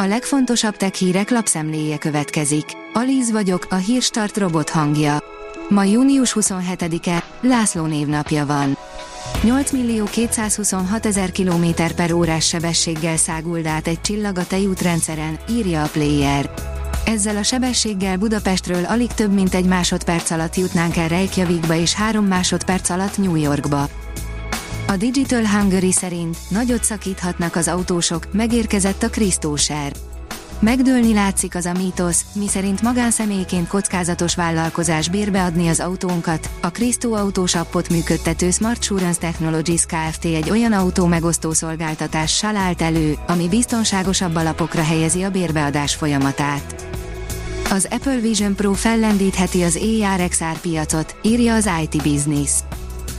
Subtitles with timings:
[0.00, 2.64] A legfontosabb tech hírek lapszemléje következik.
[2.92, 5.18] Alíz vagyok, a hírstart robot hangja.
[5.68, 8.78] Ma június 27-e, László névnapja van.
[9.42, 15.82] 8 millió 226 ezer kilométer per órás sebességgel száguld át egy csillag a tejútrendszeren, írja
[15.82, 16.50] a Player.
[17.04, 22.26] Ezzel a sebességgel Budapestről alig több mint egy másodperc alatt jutnánk el Reykjavikba és három
[22.26, 23.88] másodperc alatt New Yorkba.
[24.90, 29.92] A Digital Hungary szerint nagyot szakíthatnak az autósok, megérkezett a Krisztóser.
[30.60, 36.50] Megdőlni látszik az a mítosz, miszerint magánszemélyként kockázatos vállalkozás bérbeadni az autónkat.
[36.60, 40.24] A Krisztó autós appot működtető Smart Surance Technologies Kft.
[40.24, 46.86] egy olyan autó megosztó szolgáltatással állt elő, ami biztonságosabb alapokra helyezi a bérbeadás folyamatát.
[47.70, 52.50] Az Apple Vision Pro fellendítheti az AR XR piacot, írja az IT Business.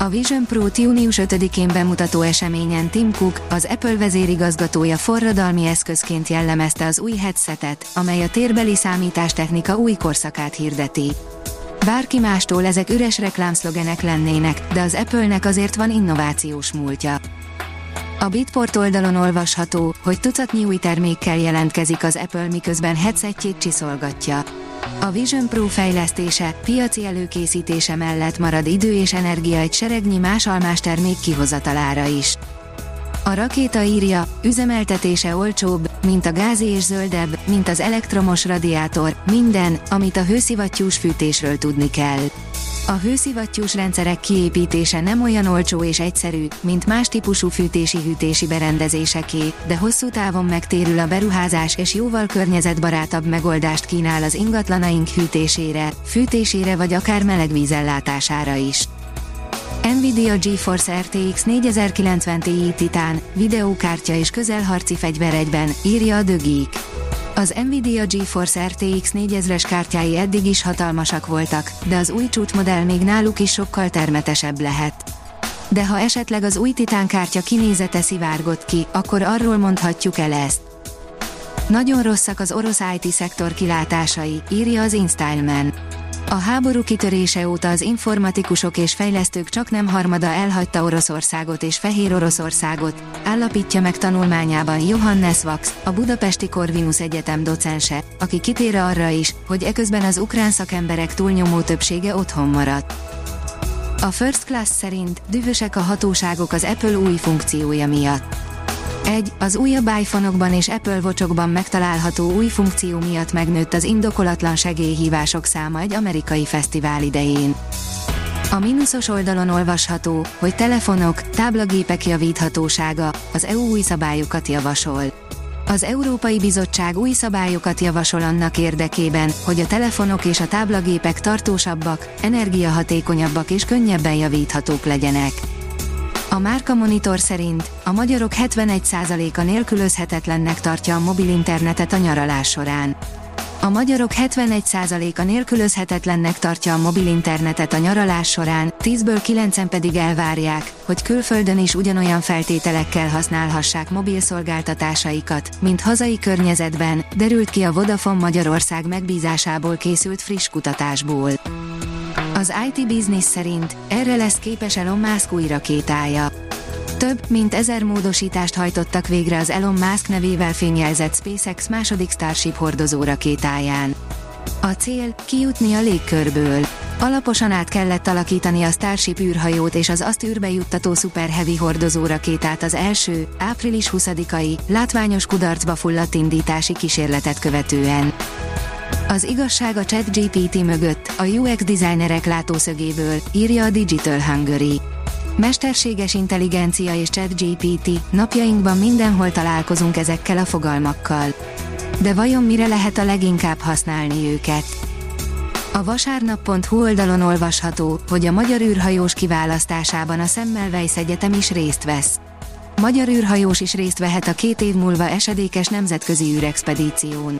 [0.02, 6.86] A Vision Pro június 5-én bemutató eseményen Tim Cook, az Apple vezérigazgatója forradalmi eszközként jellemezte
[6.86, 11.12] az új headsetet, amely a térbeli számítástechnika új korszakát hirdeti.
[11.86, 17.20] Bárki mástól ezek üres reklámszlogenek lennének, de az Apple-nek azért van innovációs múltja.
[18.20, 24.44] A Bitport oldalon olvasható, hogy tucatnyi új termékkel jelentkezik az Apple miközben headsetjét csiszolgatja.
[25.02, 30.80] A Vision Pro fejlesztése, piaci előkészítése mellett marad idő és energia egy seregnyi más almás
[30.80, 32.36] termék kihozatalára is.
[33.24, 39.80] A rakéta írja, üzemeltetése olcsóbb, mint a gázi és zöldebb, mint az elektromos radiátor, minden,
[39.90, 42.30] amit a hőszivattyús fűtésről tudni kell.
[42.90, 49.78] A hőszivattyús rendszerek kiépítése nem olyan olcsó és egyszerű, mint más típusú fűtési-hűtési berendezéseké, de
[49.78, 56.94] hosszú távon megtérül a beruházás és jóval környezetbarátabb megoldást kínál az ingatlanaink hűtésére, fűtésére vagy
[56.94, 58.84] akár melegvízellátására is.
[60.00, 66.89] Nvidia GeForce RTX 4090 Ti Titan, videókártya és közelharci fegyver egyben, írja a The Geek.
[67.40, 73.02] Az Nvidia GeForce RTX 4000-es kártyái eddig is hatalmasak voltak, de az új csúcsmodell még
[73.02, 74.94] náluk is sokkal termetesebb lehet.
[75.70, 80.62] De ha esetleg az új Titán kártya kinézete szivárgott ki, akkor arról mondhatjuk el ezt.
[81.68, 85.74] Nagyon rosszak az orosz IT-szektor kilátásai, írja az InStyleman.
[86.32, 92.14] A háború kitörése óta az informatikusok és fejlesztők csak nem harmada elhagyta Oroszországot és Fehér
[92.14, 99.36] Oroszországot, állapítja meg tanulmányában Johannes Vax, a Budapesti Corvinus Egyetem docense, aki kitér arra is,
[99.48, 102.94] hogy eközben az ukrán szakemberek túlnyomó többsége otthon maradt.
[104.02, 108.49] A First Class szerint dühösek a hatóságok az Apple új funkciója miatt.
[109.10, 109.32] 1.
[109.40, 115.80] Az újabb iPhone-okban és Apple Watch-okban megtalálható új funkció miatt megnőtt az indokolatlan segélyhívások száma
[115.80, 117.56] egy amerikai fesztivál idején.
[118.52, 125.04] A mínuszos oldalon olvasható, hogy telefonok, táblagépek javíthatósága, az EU új szabályokat javasol.
[125.68, 132.14] Az Európai Bizottság új szabályokat javasol annak érdekében, hogy a telefonok és a táblagépek tartósabbak,
[132.22, 135.32] energiahatékonyabbak és könnyebben javíthatók legyenek.
[136.32, 142.98] A Márka Monitor szerint a magyarok 71%-a nélkülözhetetlennek tartja a mobil internetet a nyaralás során.
[143.62, 150.74] A magyarok 71%-a nélkülözhetetlennek tartja a mobil internetet a nyaralás során, 10-ből 9-en pedig elvárják,
[150.86, 158.20] hogy külföldön is ugyanolyan feltételekkel használhassák mobil szolgáltatásaikat, mint hazai környezetben, derült ki a Vodafone
[158.20, 161.32] Magyarország megbízásából készült friss kutatásból.
[162.40, 166.32] Az IT Business szerint erre lesz képes Elon Musk új rakétája.
[166.98, 173.04] Több, mint ezer módosítást hajtottak végre az Elon Musk nevével fényjelzett SpaceX második Starship hordozó
[173.04, 173.96] rakétáján.
[174.62, 176.66] A cél, kijutni a légkörből.
[177.00, 182.06] Alaposan át kellett alakítani a Starship űrhajót és az azt űrbe juttató Super Heavy hordozó
[182.06, 188.14] rakétát az első, április 20-ai, látványos kudarcba fulladt indítási kísérletet követően.
[189.12, 194.82] Az igazság a ChatGPT mögött, a UX designerek látószögéből, írja a Digital Hungary.
[195.36, 201.34] Mesterséges intelligencia és ChatGPT, napjainkban mindenhol találkozunk ezekkel a fogalmakkal.
[202.02, 204.66] De vajon mire lehet a leginkább használni őket?
[205.74, 212.20] A vasárnap.hu oldalon olvasható, hogy a magyar űrhajós kiválasztásában a Semmelweis Egyetem is részt vesz.
[212.82, 217.40] Magyar űrhajós is részt vehet a két év múlva esedékes nemzetközi űrexpedíción.